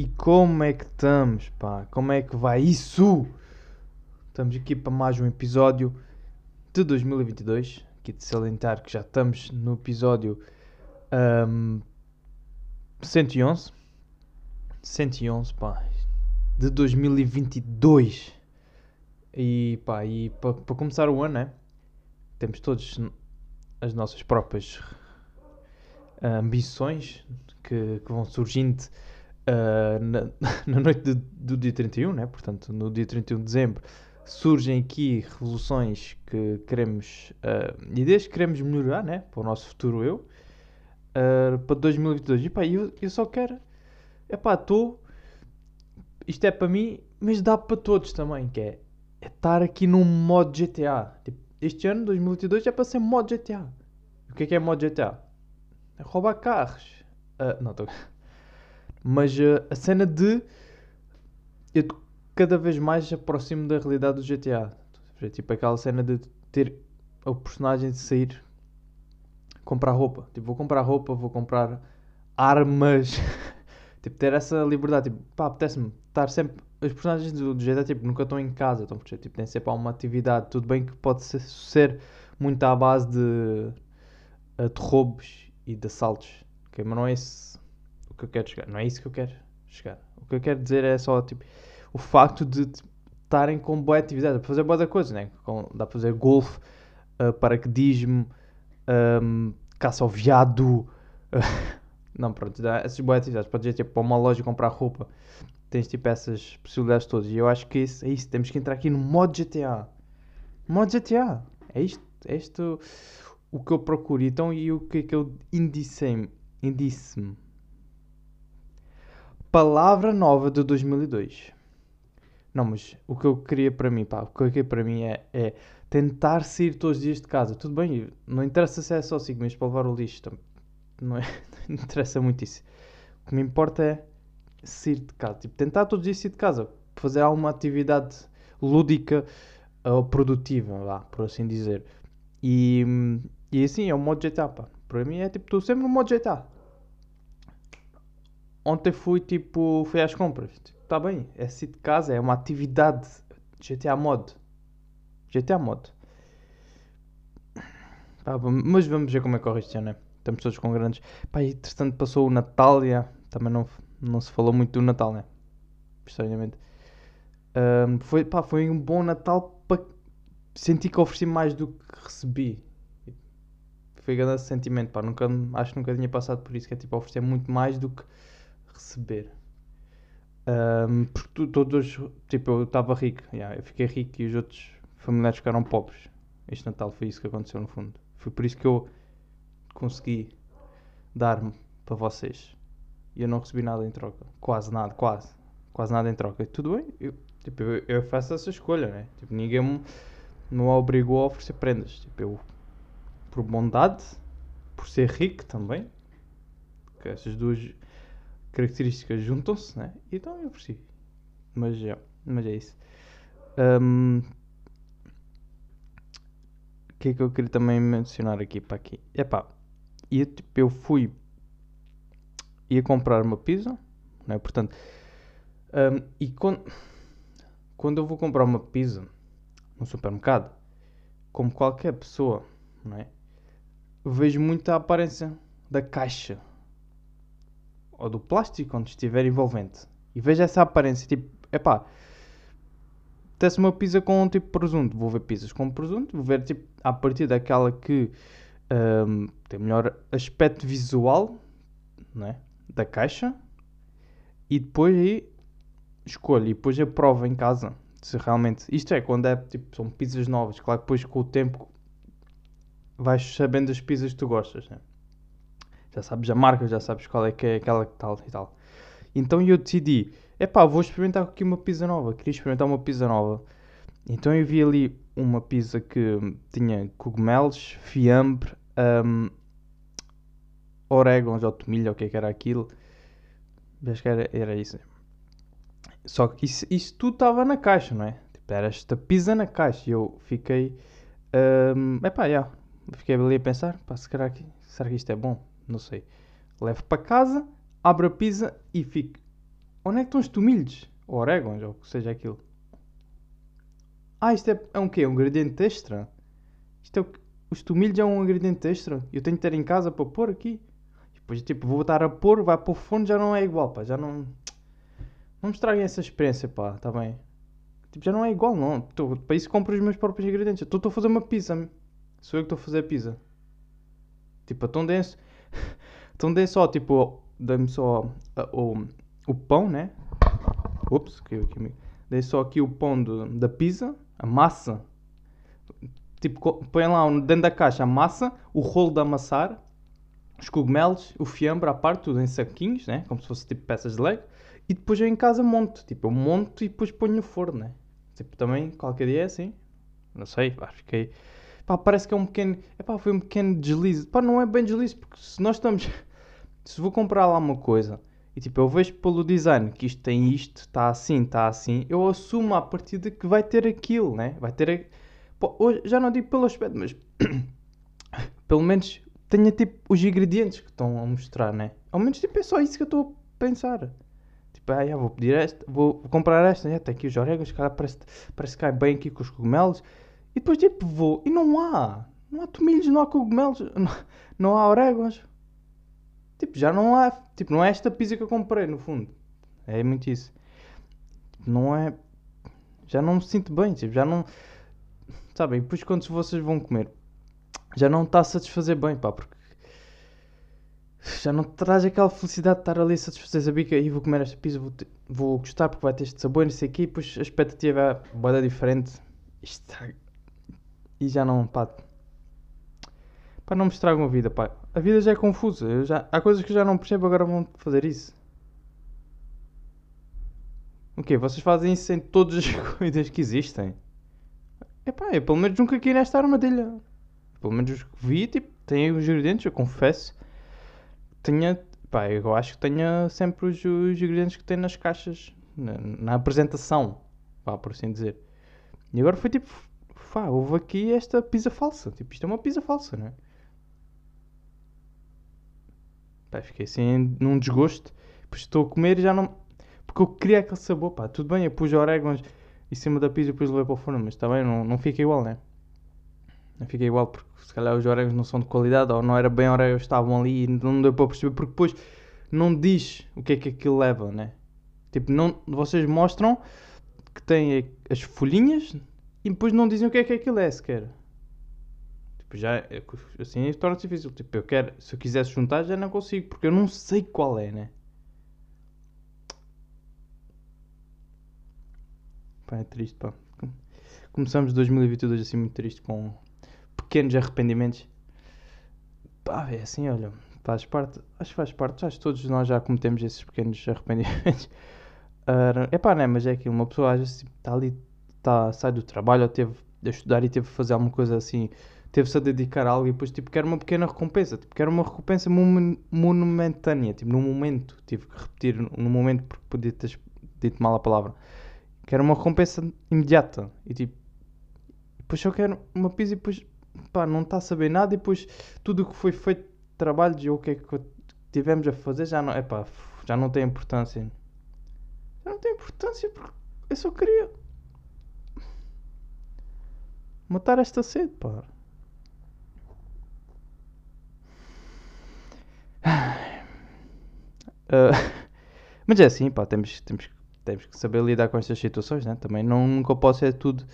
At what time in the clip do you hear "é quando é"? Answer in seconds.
258.94-259.36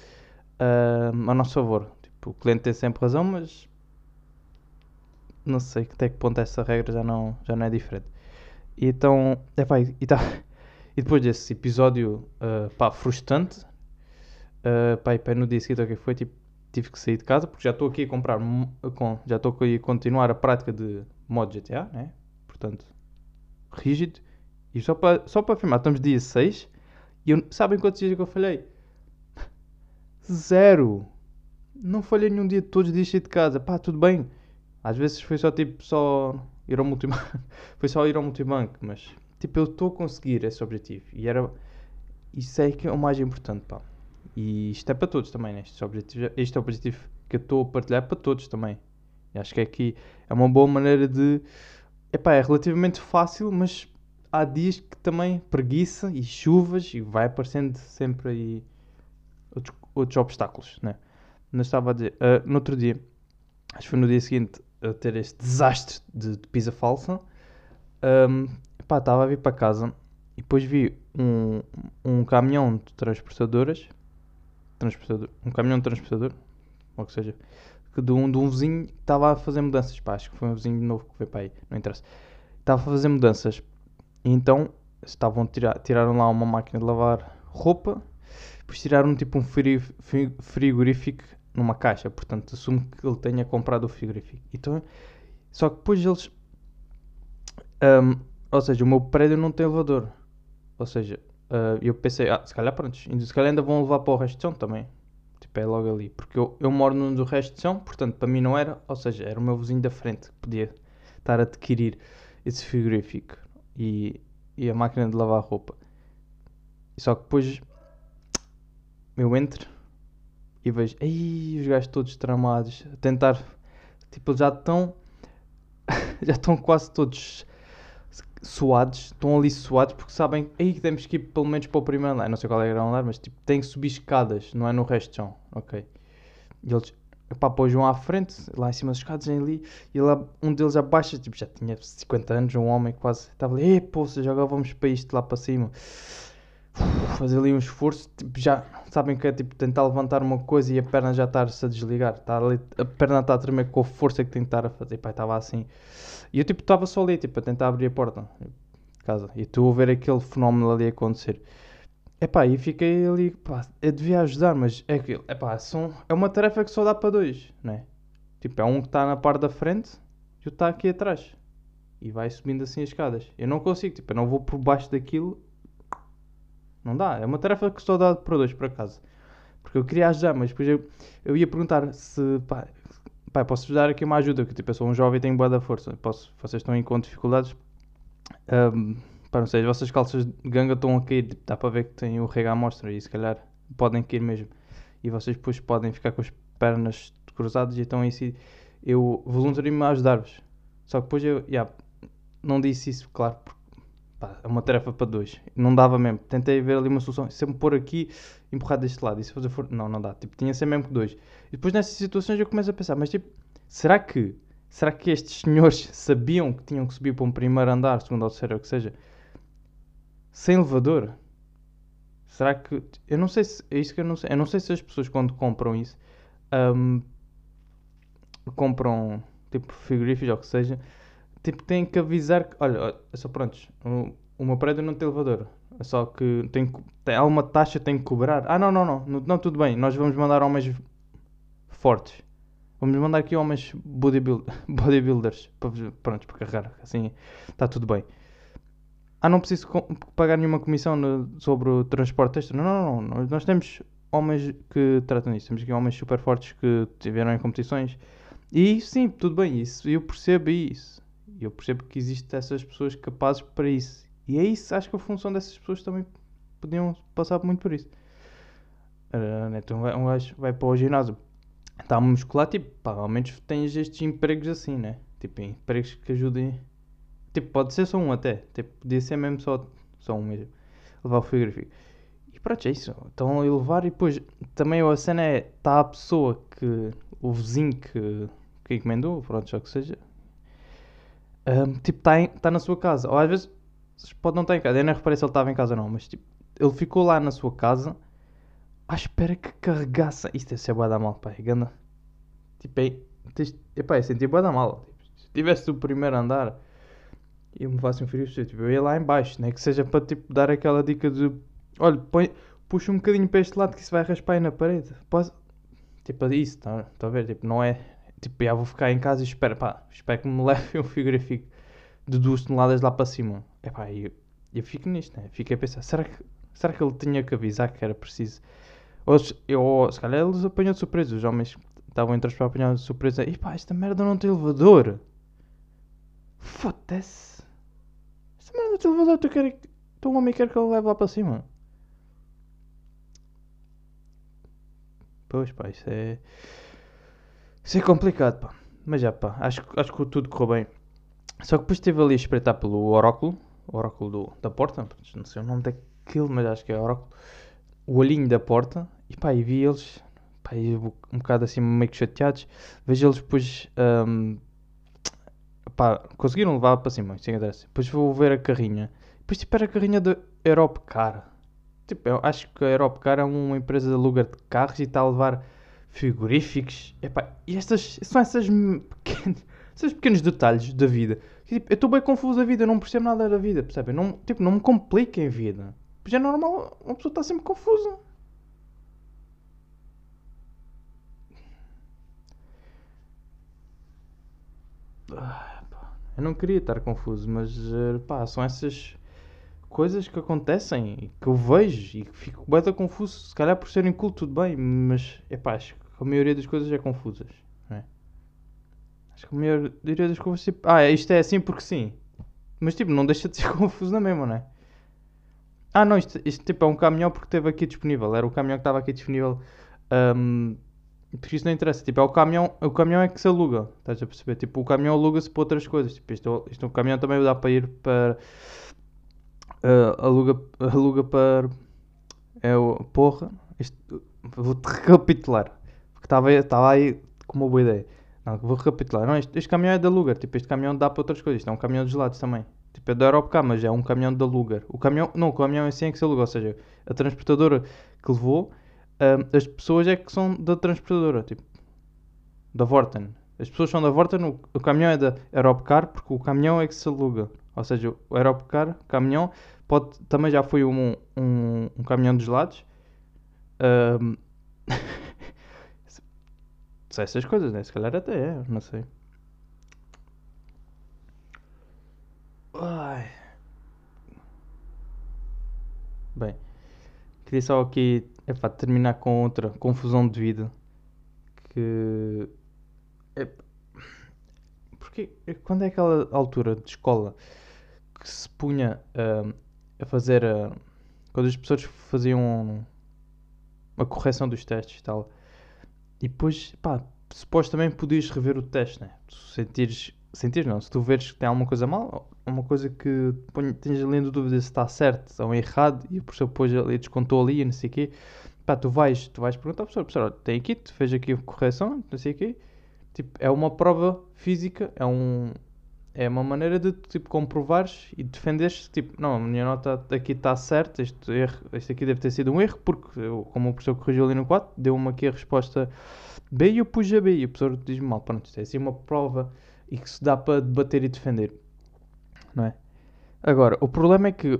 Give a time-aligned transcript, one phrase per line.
[0.58, 1.90] uh, a nosso favor.
[2.02, 3.68] Tipo, o cliente tem sempre razão, mas
[5.44, 8.06] não sei até que ponto essa regra já não, já não é diferente.
[8.76, 10.18] E então, é pá, e, tá,
[10.96, 15.86] e depois desse episódio, uh, pá, frustrante, uh, pá, e pá, no dia seguinte, o
[15.86, 18.38] que foi, tipo, tive que sair de casa, porque já estou aqui a comprar,
[18.94, 22.12] com, já estou aqui a continuar a prática de modo GTA, né?
[22.46, 22.86] Portanto,
[23.72, 24.20] rígido.
[24.74, 26.68] E só para só para afirmar, estamos dia 6
[27.26, 28.64] e eu, sabem quantos dias que eu falhei?
[30.30, 31.06] Zero.
[31.74, 33.58] Não falhei nenhum dia, todos os dias saí de casa.
[33.58, 34.30] Pá, tudo bem.
[34.82, 37.38] Às vezes foi só tipo, só ir ao multibanco.
[37.78, 41.04] foi só ir ao multibanco, mas tipo, eu estou a conseguir esse objetivo.
[41.12, 41.50] E era.
[42.32, 43.80] Isso é que é o mais importante, pá.
[44.36, 45.60] E isto é para todos também, né?
[45.60, 48.78] Este objetivo, este objetivo que eu estou a partilhar é para todos também.
[49.34, 49.96] E acho que aqui
[50.28, 51.40] é uma boa maneira de
[52.12, 53.88] Epá, é relativamente fácil, mas
[54.30, 58.64] há dias que também preguiça e chuvas e vai aparecendo sempre aí
[59.54, 60.94] outros, outros obstáculos, né?
[61.50, 62.98] Mas estava a dizer, uh, no outro dia,
[63.74, 67.20] acho que foi no dia seguinte a ter este desastre de, de falsa,
[68.28, 68.46] um,
[68.86, 69.92] pá, estava a vir para casa
[70.36, 71.62] e depois vi um,
[72.04, 73.88] um caminhão de transportadoras,
[74.78, 76.32] transportador, um caminhão de transportador,
[76.96, 77.34] ou que seja,
[77.96, 80.54] de um, de um vizinho que estava a fazer mudanças, pá, acho que foi um
[80.54, 82.02] vizinho novo que veio para aí, não interessa.
[82.60, 83.62] Estava a fazer mudanças
[84.24, 84.70] e então
[85.04, 88.02] estavam tirar, tiraram lá uma máquina de lavar roupa,
[88.58, 89.44] depois tiraram tipo um
[90.40, 94.42] frigorífico numa caixa, portanto assumo que ele tenha comprado o frigorífico.
[94.52, 94.82] Então,
[95.50, 96.30] só que depois eles
[97.82, 98.18] um,
[98.50, 100.08] ou seja, o meu prédio não tem elevador.
[100.78, 101.18] Ou seja,
[101.50, 104.36] uh, eu pensei, ah, se calhar pronto, se calhar ainda vão levar para o resto
[104.36, 104.86] de chão também.
[105.40, 106.10] Tipo, é logo ali.
[106.10, 108.80] Porque eu, eu moro no do resto de chão, portanto, para mim não era.
[108.88, 110.74] Ou seja, era o meu vizinho da frente que podia
[111.18, 111.98] estar a adquirir
[112.44, 113.36] esse frigorífico
[113.76, 114.20] e,
[114.56, 115.74] e a máquina de lavar roupa.
[116.96, 117.60] Só que depois
[119.16, 119.68] eu entro
[120.64, 123.42] e vejo, ei, os gajos todos tramados, a tentar,
[124.10, 124.94] tipo, já estão,
[126.22, 127.46] já estão quase todos
[128.42, 131.82] suados, estão ali suados porque sabem aí que temos que ir pelo menos para o
[131.82, 132.28] primeiro andar.
[132.28, 134.82] Não sei qual é o andar, mas tipo, tem que subir escadas, não é no
[134.84, 135.84] resto de chão, ok?
[136.62, 136.92] E eles,
[137.38, 139.62] pá, pôs um à frente, lá em cima das escadas, ali,
[139.94, 143.80] e lá um deles abaixa, tipo, já tinha 50 anos, um homem quase, estava ali,
[143.80, 145.70] pô, já agora vamos para isto lá para cima.
[147.16, 150.78] Fazer ali um esforço, tipo, já sabem que é tipo tentar levantar uma coisa e
[150.78, 153.84] a perna já está-se a desligar, está ali, a perna está a tremer com a
[153.84, 155.66] força que tem que estar a fazer, pá, estava assim.
[156.32, 159.30] E eu tipo estava só ali, tipo, a tentar abrir a porta de casa.
[159.34, 161.40] E tu a ver aquele fenómeno ali acontecer.
[162.20, 166.28] Epá, e fiquei ali, pá, eu devia ajudar, mas é que, epá, são, é uma
[166.28, 167.84] tarefa que só dá para dois, né?
[168.40, 169.98] Tipo, é um que está na parte da frente
[170.44, 171.34] e o está aqui atrás.
[172.00, 173.30] E vai subindo assim as escadas.
[173.36, 175.40] Eu não consigo, tipo, eu não vou por baixo daquilo.
[176.86, 179.02] Não dá, é uma tarefa que só dá para dois, por acaso.
[179.60, 180.88] Porque eu queria ajudar, mas depois eu,
[181.24, 182.68] eu ia perguntar se, pá,
[183.32, 185.48] pá, posso-vos dar aqui uma ajuda, que tipo, eu sou um jovem e tenho boa
[185.48, 187.56] da força, posso, vocês estão aí com dificuldades,
[188.72, 188.94] um,
[189.32, 191.84] pá, não sei, as vossas calças de ganga estão a cair, tipo, dá para ver
[191.86, 193.36] que tem o rega à mostra e se calhar
[193.76, 194.46] podem cair mesmo,
[195.02, 198.32] e vocês depois podem ficar com as pernas cruzadas e então sim,
[198.84, 200.40] eu voluntario-me a ajudar-vos,
[200.84, 201.68] só que depois eu, yeah,
[202.44, 203.55] não disse isso, claro, porque
[204.18, 205.40] pá, é uma tarefa para dois.
[205.54, 206.18] Não dava mesmo.
[206.18, 207.30] Tentei ver ali uma solução.
[207.30, 208.10] Se eu me pôr aqui,
[208.52, 209.20] empurrar deste lado.
[209.20, 209.70] E se fazer for...
[209.70, 210.14] Não, não dá.
[210.14, 211.12] Tipo, tinha ser mesmo que dois.
[211.12, 213.28] E depois nessas situações eu começo a pensar, mas tipo,
[213.68, 214.34] será que.
[214.68, 218.28] Será que estes senhores sabiam que tinham que subir para um primeiro andar, segundo ou
[218.28, 218.92] terceiro, ou que seja,
[220.32, 221.12] sem elevador?
[222.26, 222.82] Será que.
[223.08, 223.64] Eu não sei se.
[223.70, 224.30] É isso que eu não sei.
[224.32, 225.96] Eu não sei se as pessoas quando compram isso.
[226.52, 227.00] Um,
[228.54, 230.78] compram tipo frigoríficos ou que seja
[231.46, 235.46] tipo, têm que avisar que, olha, só prontos, o, o meu prédio não tem elevador.
[235.78, 236.72] É só que tem,
[237.04, 238.44] tem há uma taxa tem que cobrar.
[238.48, 240.74] Ah, não, não, não, não, tudo bem, nós vamos mandar homens
[241.68, 242.22] fortes.
[242.80, 245.70] Vamos mandar aqui homens bodybuild, bodybuilders para,
[246.02, 246.72] pronto, para carregar.
[246.82, 247.10] Assim
[247.48, 248.04] está tudo bem.
[249.20, 249.68] Ah, não preciso
[250.14, 252.56] pagar nenhuma comissão no, sobre o transporte extra.
[252.56, 253.26] Não, não, não.
[253.26, 255.48] Nós temos homens que tratam disso.
[255.48, 257.98] Temos aqui homens super fortes que tiveram em competições.
[258.52, 259.60] E sim, tudo bem.
[259.60, 261.02] Isso, eu percebo isso.
[261.38, 264.06] E eu percebo que existem essas pessoas capazes para isso.
[264.26, 266.04] E é isso, acho que a função dessas pessoas também
[266.60, 267.88] podiam passar muito por isso.
[269.12, 271.16] Uh, então um gajo vai para o ginásio,
[271.80, 274.98] está a muscular, tipo, pá, ao menos tens estes empregos assim, né?
[275.20, 276.60] Tipo, empregos que ajudem.
[277.32, 278.44] Tipo, pode ser só um até.
[278.54, 279.66] Tipo, podia ser mesmo só,
[279.98, 280.48] só um mesmo.
[281.04, 281.70] Levar o frigorífico.
[282.32, 282.94] E pronto, é isso.
[283.08, 284.20] Estão a levar e depois
[284.54, 286.90] também a cena é, está a pessoa que,
[287.20, 288.28] o vizinho que,
[288.64, 289.98] que encomendou, pronto, já que seja,
[291.46, 293.08] um, tipo, está tá na sua casa.
[293.10, 293.50] Ou às vezes
[294.20, 294.78] pode não estar em casa.
[294.78, 296.24] Eu nem reparei se ele estava em casa ou não, mas tipo,
[296.58, 297.96] ele ficou lá na sua casa
[298.88, 300.28] à espera que carregasse.
[300.34, 301.34] Isto é ser boa da mal, pá.
[301.38, 301.72] Ganda.
[302.58, 302.96] Tipo, é,
[303.34, 304.86] tens, epá, eu senti boa da mal.
[304.98, 306.58] Tipo, se tivesse o primeiro andar
[307.58, 309.50] eu me faço um frio, tipo, eu ia lá em baixo, né?
[309.50, 311.32] Que seja para tipo, dar aquela dica de
[311.78, 312.30] olha, põe,
[312.68, 314.94] puxa um bocadinho para este lado que isso vai raspar aí na parede.
[315.08, 315.32] Posso...
[316.04, 317.26] Tipo, isso, está tá a ver?
[317.26, 317.80] Tipo, não é
[318.20, 321.46] Tipo, já vou ficar em casa e espero, pá, espero que me leve um frigorífico
[322.06, 323.44] de duas toneladas lá para cima.
[323.62, 324.10] É pá, eu,
[324.54, 325.28] eu fico nisto, né?
[325.32, 328.40] Fiquei a pensar, será que, será que ele tinha que avisar que era preciso?
[329.04, 331.56] Ou, eu, se calhar eles apanham de surpresa, os homens
[331.88, 333.22] estavam entre para apanhar de surpresa.
[333.24, 334.98] E pá, esta merda não tem elevador.
[336.38, 337.42] Foda-se.
[338.38, 339.58] Esta merda não tem elevador, tu quer,
[340.00, 341.44] tu um homem quer que ele leve lá para cima.
[345.28, 346.18] Pois pá, isso é.
[347.66, 348.54] Isso é complicado, pá.
[348.84, 350.66] Mas já, pá, acho, acho que tudo correu bem.
[351.42, 355.24] Só que depois estive ali a espreitar pelo oráculo, o oráculo do, da porta, não
[355.24, 357.08] sei o nome daquilo, mas acho que é oráculo,
[357.84, 360.00] o olhinho da porta, e pá, e vi eles,
[360.44, 360.52] pá,
[361.12, 362.46] um bocado assim meio que chateados,
[362.86, 363.68] vejo eles depois,
[364.06, 364.38] um,
[365.74, 367.66] pá, conseguiram levar para cima, isso interessa.
[367.66, 371.32] Depois vou ver a carrinha, depois tipo era a carrinha da Europcar,
[371.88, 375.00] tipo, eu acho que a Europcar é uma empresa de aluguer de carros e está
[375.00, 375.44] a levar
[375.90, 379.44] frigoríficos, Epá, e estas, são essas pequenas,
[379.76, 383.04] esses pequenos detalhes da vida Tipo, eu estou bem confuso da vida, eu não percebo
[383.04, 383.94] nada da vida, percebem?
[383.94, 385.74] Não, tipo, não me compliquem a vida.
[386.02, 387.98] Pois é normal, uma pessoa está sempre confusa.
[396.16, 398.96] Eu não queria estar confuso, mas eh, pá, são essas
[399.76, 403.28] coisas que acontecem que eu vejo e que fico bem confuso.
[403.28, 406.46] Se calhar por serem culto, tudo bem, mas é pá, acho que a maioria das
[406.46, 407.28] coisas é confusas.
[409.16, 410.66] Acho que a maioria das coisas tipo.
[410.66, 411.92] Ah, isto é assim porque sim.
[412.58, 414.44] Mas tipo, não deixa de ser confuso na mesma, não é?
[415.74, 418.14] Ah, não, isto, isto tipo é um caminhão porque esteve aqui disponível.
[418.14, 419.40] Era o caminhão que estava aqui disponível.
[420.16, 420.56] Um,
[421.18, 421.82] porque isso não interessa.
[421.82, 423.68] Tipo, é o caminhão, o caminhão é que se aluga.
[423.78, 424.36] Estás a perceber?
[424.36, 425.94] Tipo, o caminhão aluga-se para outras coisas.
[425.94, 428.18] Tipo, isto, isto, o caminhão também dá para ir para.
[429.62, 431.50] Uh, aluga, aluga para.
[432.42, 432.76] É o.
[432.92, 433.30] Porra.
[433.58, 435.50] Isto, vou-te recapitular.
[435.94, 437.86] Porque estava aí com uma boa ideia.
[438.24, 439.06] Não, vou recapitular.
[439.06, 440.16] Não, este, este caminhão é da Lugar.
[440.16, 441.40] Tipo, este caminhão dá para outras coisas.
[441.40, 442.44] Isto é um caminhão de gelados também.
[442.72, 444.62] Tipo, é da Europcar, mas é um caminhão da Lugar.
[444.68, 446.22] O caminhão, não, o caminhão em si é que se aluga.
[446.22, 447.62] Ou seja, a transportadora
[448.02, 448.50] que levou,
[449.00, 451.22] um, as pessoas é que são da transportadora.
[451.22, 451.42] Tipo,
[452.54, 453.14] da Vorten.
[453.38, 456.66] As pessoas são da Vorten, o, o caminhão é da Europcar, porque o caminhão é
[456.66, 457.30] que se aluga.
[457.56, 459.32] Ou seja, o Europcar, caminhão,
[459.66, 462.64] pode, também já foi um, um, um caminhão de gelados.
[463.98, 464.16] Um,
[466.98, 467.62] essas coisas, né?
[467.62, 468.84] Se calhar até é, não sei.
[472.54, 473.10] Ai.
[476.14, 476.34] Bem,
[477.26, 480.50] queria só aqui epá, terminar com outra confusão de vida.
[481.50, 482.28] Que.
[483.14, 483.44] Epá,
[484.78, 485.10] porque
[485.44, 487.14] quando é aquela altura de escola
[488.06, 489.34] que se punha uh,
[489.80, 490.22] a fazer.
[490.24, 490.54] Uh,
[491.12, 492.64] quando as pessoas faziam
[493.76, 495.10] uma correção dos testes e tal
[496.00, 498.90] e depois, pá, supostamente podias rever o teste, né?
[499.08, 503.14] Se sentires, sentires não, se tu veres que tem alguma coisa mal, uma coisa que
[503.60, 507.22] tens ali em dúvida se está certo ou errado e o professor depois ali descontou
[507.22, 507.90] ali e não sei o quê,
[508.44, 511.16] pá, tu vais, tu vais perguntar ao professor, professor, tem aqui, tu fez aqui a
[511.16, 512.36] correção, não sei o quê,
[512.92, 515.32] tipo, é uma prova física, é um,
[515.98, 520.36] é uma maneira de tipo comprovares e defenderes tipo não a minha nota aqui está
[520.36, 523.74] certa este erro este aqui deve ter sido um erro porque eu, como o professor
[523.76, 525.70] corrigiu ali no 4 deu-me aqui a resposta
[526.30, 528.58] B e eu pus a B e o professor diz-me mal pronto isto é assim
[528.58, 529.32] uma prova
[529.70, 531.34] e que se dá para debater e defender.
[532.34, 532.54] Não é?
[533.22, 534.38] Agora o problema é que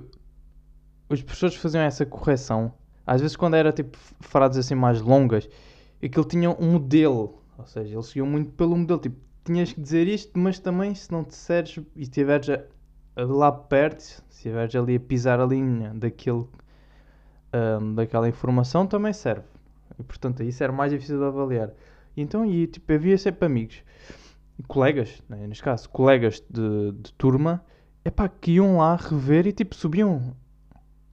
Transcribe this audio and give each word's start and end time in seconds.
os 1.09 1.23
professores 1.23 1.55
faziam 1.55 1.81
essa 1.81 2.05
correção 2.05 2.71
às 3.05 3.19
vezes 3.19 3.35
quando 3.35 3.55
era 3.55 3.71
tipo 3.71 3.97
frases 4.19 4.59
assim 4.59 4.75
mais 4.75 5.01
longas 5.01 5.49
aquilo 6.03 6.23
tinha 6.23 6.51
um 6.51 6.73
modelo 6.73 7.41
ou 7.57 7.65
seja 7.65 7.95
eles 7.95 8.05
seguiam 8.05 8.27
muito 8.27 8.51
pelo 8.51 8.77
modelo 8.77 8.99
tipo 8.99 9.26
tinhas 9.47 9.71
que 9.73 9.81
dizer 9.81 10.07
isto, 10.07 10.37
mas 10.37 10.59
também 10.59 10.93
se 10.93 11.11
não 11.11 11.23
disseres 11.23 11.79
e 11.95 12.01
estiveres 12.01 12.47
lá 13.15 13.51
perto, 13.51 14.01
se 14.01 14.21
estiveres 14.29 14.75
ali 14.75 14.95
a 14.95 14.99
pisar 14.99 15.39
a 15.39 15.45
linha 15.45 15.93
daquele, 15.93 16.45
um, 17.81 17.95
daquela 17.95 18.27
informação, 18.27 18.85
também 18.85 19.13
serve. 19.13 19.45
E 19.97 20.03
portanto, 20.03 20.43
isso 20.43 20.63
era 20.63 20.73
mais 20.73 20.91
difícil 20.91 21.17
de 21.17 21.25
avaliar. 21.25 21.73
Então, 22.15 22.45
e, 22.45 22.67
tipo, 22.67 22.91
havia 22.91 23.17
sempre 23.17 23.45
amigos 23.45 23.83
colegas, 24.67 25.23
né, 25.29 25.45
neste 25.47 25.63
caso, 25.63 25.87
colegas 25.89 26.43
de, 26.49 26.91
de 26.91 27.13
turma, 27.13 27.63
epá, 28.03 28.27
que 28.27 28.53
iam 28.53 28.77
lá 28.77 28.95
rever 28.95 29.45
e 29.47 29.51
tipo 29.51 29.75
subiam. 29.75 30.35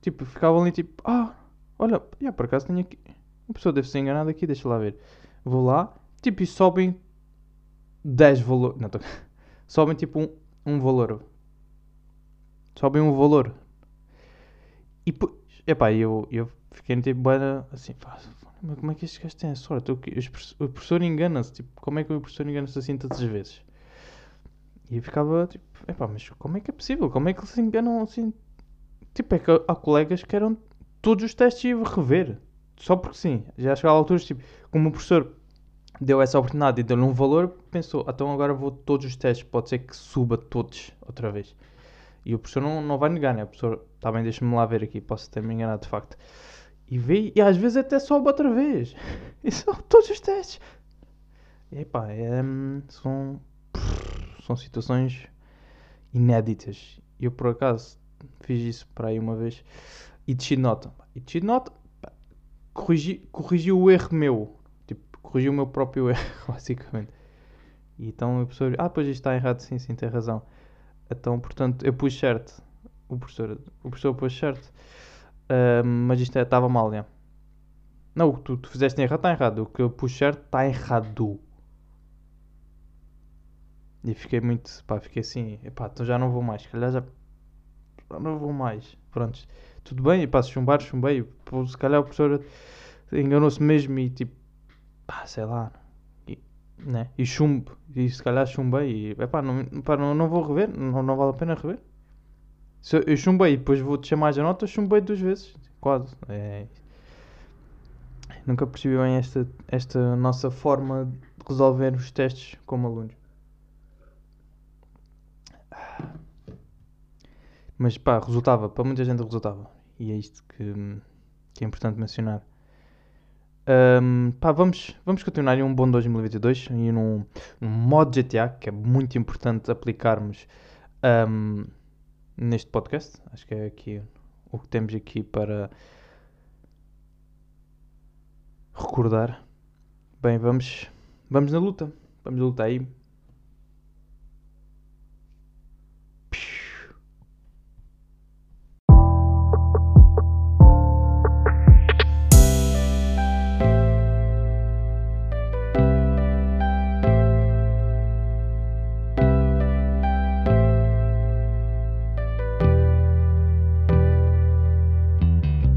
Tipo, 0.01 0.25
ficavam 0.25 0.63
ali 0.63 0.73
tipo, 0.73 1.03
ah, 1.05 1.35
olha, 1.79 2.01
já, 2.21 2.33
por 2.33 2.47
acaso 2.47 2.67
tenho 2.67 2.81
aqui. 2.81 2.99
Uma 3.47 3.55
pessoa 3.55 3.73
deve 3.73 3.89
ser 3.89 3.99
enganada 3.99 4.31
aqui, 4.31 4.47
deixa 4.47 4.69
lá 4.69 4.79
ver. 4.79 4.97
Vou 5.45 5.65
lá, 5.65 5.95
tipo, 6.23 6.43
e 6.43 6.47
sobem 6.47 6.99
10 8.05 8.41
valores. 8.41 8.81
Não, 8.81 8.89
tô... 8.89 8.99
Sobem 9.67 9.97
tipo 9.97 10.21
um, 10.21 10.29
um 10.67 10.81
valor. 10.81 11.25
Sobem 12.77 13.01
um 13.01 13.17
valor. 13.17 13.55
E 15.07 15.13
depois. 15.13 15.33
Epá, 15.67 15.91
eu, 15.93 16.29
eu 16.31 16.51
fiquei 16.73 17.01
tipo 17.01 17.21
bana 17.21 17.67
assim. 17.73 17.95
Como 18.61 18.93
é 18.93 18.95
que 18.95 19.05
estes 19.05 19.19
gajos 19.19 19.35
têm 19.35 19.51
a 19.51 19.55
sorte? 19.55 19.91
O, 19.91 19.95
o 19.95 20.69
professor 20.69 21.03
engana-se. 21.03 21.53
Tipo, 21.53 21.69
como 21.81 21.99
é 21.99 22.05
que 22.05 22.13
o 22.13 22.21
professor 22.21 22.47
engana-se 22.47 22.79
assim 22.79 22.97
tantas 22.97 23.21
vezes? 23.21 23.63
E 24.91 24.97
eu 24.97 25.03
ficava 25.03 25.47
tipo. 25.47 25.65
Epá, 25.89 26.07
mas 26.07 26.29
como 26.31 26.57
é 26.57 26.61
que 26.61 26.71
é 26.71 26.75
possível? 26.75 27.11
Como 27.11 27.29
é 27.29 27.33
que 27.33 27.41
eles 27.41 27.51
se 27.51 27.61
enganam 27.61 28.03
assim? 28.03 28.33
Tipo, 29.15 29.35
é 29.35 29.39
que 29.39 29.51
há 29.51 29.75
colegas 29.75 30.23
que 30.23 30.35
eram 30.35 30.57
todos 31.01 31.25
os 31.25 31.35
testes 31.35 31.65
e 31.65 31.75
rever. 31.75 32.39
Só 32.77 32.97
porque 32.97 33.17
sim. 33.17 33.45
Já 33.57 33.77
chegava 33.77 33.97
a 33.97 33.99
alturas, 33.99 34.25
tipo, 34.25 34.43
como 34.71 34.89
o 34.89 34.93
professor 34.93 35.37
deu 36.01 36.21
essa 36.21 36.39
oportunidade 36.39 36.81
e 36.81 36.85
deu-lhe 36.85 37.03
um 37.03 37.13
valor, 37.13 37.49
pensou, 37.71 38.05
então 38.09 38.33
agora 38.33 38.53
vou 38.53 38.71
todos 38.71 39.07
os 39.07 39.17
testes, 39.17 39.47
pode 39.47 39.69
ser 39.69 39.79
que 39.79 39.95
suba 39.95 40.37
todos 40.37 40.91
outra 41.01 41.31
vez. 41.31 41.55
E 42.25 42.35
o 42.35 42.39
professor 42.39 42.63
não, 42.63 42.83
não 42.83 42.99
vai 42.99 43.11
negar, 43.11 43.35
né? 43.35 43.45
O 43.45 43.47
professor, 43.47 43.85
tá 44.01 44.11
bem, 44.11 44.23
deixa-me 44.23 44.55
lá 44.55 44.65
ver 44.65 44.83
aqui, 44.83 45.01
posso 45.01 45.31
ter 45.31 45.43
me 45.43 45.55
enganado 45.55 45.83
de 45.83 45.89
facto. 45.89 46.17
E 46.89 46.99
vê, 46.99 47.33
e 47.35 47.41
às 47.41 47.57
vezes 47.57 47.77
até 47.77 47.99
sobe 47.99 48.27
outra 48.27 48.53
vez. 48.53 48.95
E 49.45 49.53
são 49.53 49.75
todos 49.75 50.09
os 50.09 50.21
testes. 50.21 50.59
E 51.71 51.81
epá, 51.81 52.11
é, 52.11 52.43
são, 52.89 53.39
são 54.47 54.57
situações 54.57 55.29
inéditas. 56.15 56.99
Eu 57.21 57.31
por 57.31 57.49
acaso 57.49 57.99
fiz 58.41 58.63
isso 58.63 58.89
para 58.95 59.09
aí 59.09 59.19
uma 59.19 59.37
vez 59.37 59.63
e 60.27 60.35
desci 60.35 60.57
de 60.57 60.63
nota. 60.63 60.91
E 61.15 61.21
desci 61.21 61.41
de 61.41 61.47
nota, 61.47 61.71
corrigi, 62.73 63.29
corrigi 63.31 63.71
o 63.71 63.91
erro 63.91 64.15
meu 64.15 64.54
corrigi 65.25 65.49
o 65.49 65.53
meu 65.53 65.67
próprio 65.67 66.11
erro, 66.11 66.21
basicamente. 66.47 67.11
E 67.99 68.09
então 68.09 68.43
o 68.43 68.47
professor, 68.47 68.75
ah, 68.79 68.89
pois 68.89 69.09
isto 69.09 69.21
está 69.21 69.35
errado, 69.35 69.61
sim, 69.61 69.79
sim, 69.79 69.95
tem 69.95 70.09
razão. 70.09 70.43
Então, 71.11 71.39
portanto, 71.41 71.85
eu 71.85 71.93
pus 71.93 72.17
certo. 72.17 72.63
O 73.09 73.19
professor, 73.19 73.59
o 73.83 73.91
professor 73.91 74.15
pôs 74.15 74.37
certo. 74.37 74.73
Uh, 75.45 75.85
mas 75.85 76.21
isto 76.21 76.37
é, 76.39 76.43
estava 76.43 76.69
mal, 76.69 76.91
já. 76.93 77.05
Não, 78.15 78.29
o 78.31 78.35
que 78.35 78.43
tu, 78.43 78.57
tu 78.57 78.69
fizeste 78.69 79.01
errado 79.01 79.19
está 79.19 79.31
errado. 79.31 79.59
O 79.63 79.67
que 79.67 79.83
eu 79.83 79.91
pus 79.91 80.17
certo 80.17 80.45
está 80.45 80.67
errado. 80.67 81.41
E 84.05 84.15
fiquei 84.15 84.41
muito, 84.41 84.71
pá, 84.85 85.01
fiquei 85.01 85.21
assim, 85.21 85.59
epá, 85.65 85.91
então 85.93 86.05
já 86.05 86.19
não 86.19 86.31
vou 86.31 86.43
mais. 86.43 86.63
Se 86.63 86.69
calhar 86.69 86.93
já, 86.93 87.03
não 88.21 88.39
vou 88.39 88.53
mais. 88.53 88.97
Prontos. 89.11 89.49
Tudo 89.83 90.03
bem, 90.03 90.23
e 90.23 90.27
passo 90.27 90.51
chumbar, 90.51 90.81
chumbei. 90.81 91.27
Se 91.67 91.77
calhar 91.79 92.01
o 92.01 92.05
professor 92.05 92.45
enganou-se 93.13 93.63
mesmo 93.63 93.99
e 93.99 94.11
tipo, 94.11 94.35
pá, 95.07 95.27
sei 95.27 95.45
lá. 95.45 95.73
E, 96.27 96.39
né? 96.79 97.11
e 97.17 97.25
chumbo. 97.25 97.77
E 97.95 98.09
se 98.09 98.23
calhar 98.23 98.47
chumbei. 98.47 98.91
E, 98.91 99.11
epá, 99.23 99.43
não, 99.43 99.65
pá, 99.83 99.97
não, 99.97 100.15
não 100.15 100.29
vou 100.29 100.43
rever, 100.43 100.69
não, 100.77 101.03
não 101.03 101.17
vale 101.17 101.31
a 101.31 101.35
pena 101.35 101.55
rever. 101.55 101.79
Se 102.81 102.97
eu, 103.07 103.17
chumbei 103.17 103.55
e 103.55 103.57
depois 103.57 103.81
vou 103.81 103.97
deixar 103.97 104.17
mais 104.17 104.39
a 104.39 104.43
nota, 104.43 104.67
chumbei 104.67 105.01
duas 105.01 105.21
vezes. 105.21 105.55
Quase. 105.81 106.15
É, 106.29 106.67
nunca 108.47 108.67
percebi 108.67 108.97
bem 108.97 109.17
esta, 109.17 109.49
esta 109.69 110.17
nossa 110.17 110.51
forma 110.51 111.07
de 111.07 111.19
resolver 111.49 111.95
os 111.95 112.11
testes 112.11 112.59
como 112.67 112.87
alunos. 112.87 113.15
Mas 117.79 117.99
pá, 117.99 118.19
resultava, 118.19 118.69
para 118.69 118.85
muita 118.85 119.05
gente 119.05 119.23
resultava. 119.23 119.71
E 119.99 120.13
é 120.13 120.17
isto 120.17 120.43
que, 120.45 121.01
que 121.55 121.65
é 121.65 121.67
importante 121.67 121.99
mencionar. 121.99 122.43
Um, 123.67 124.31
pá, 124.33 124.53
vamos, 124.53 124.95
vamos 125.07 125.23
continuar 125.23 125.57
em 125.57 125.63
um 125.63 125.75
bom 125.75 125.91
2022 125.91 126.69
e 126.71 126.93
num, 126.93 127.25
num 127.59 127.69
modo 127.69 128.11
GTA 128.11 128.49
que 128.49 128.69
é 128.69 128.73
muito 128.73 129.17
importante 129.17 129.71
aplicarmos 129.71 130.47
um, 131.29 131.65
neste 132.37 132.71
podcast. 132.71 133.21
Acho 133.33 133.47
que 133.47 133.55
é 133.55 133.67
aqui 133.67 134.03
o 134.53 134.59
que 134.59 134.69
temos 134.69 134.95
aqui 134.95 135.23
para 135.23 135.71
recordar. 138.75 139.43
Bem, 140.21 140.39
vamos, 140.39 140.91
vamos 141.31 141.53
na 141.53 141.59
luta. 141.59 141.91
Vamos 142.23 142.41
lutar 142.41 142.67
aí. 142.67 142.87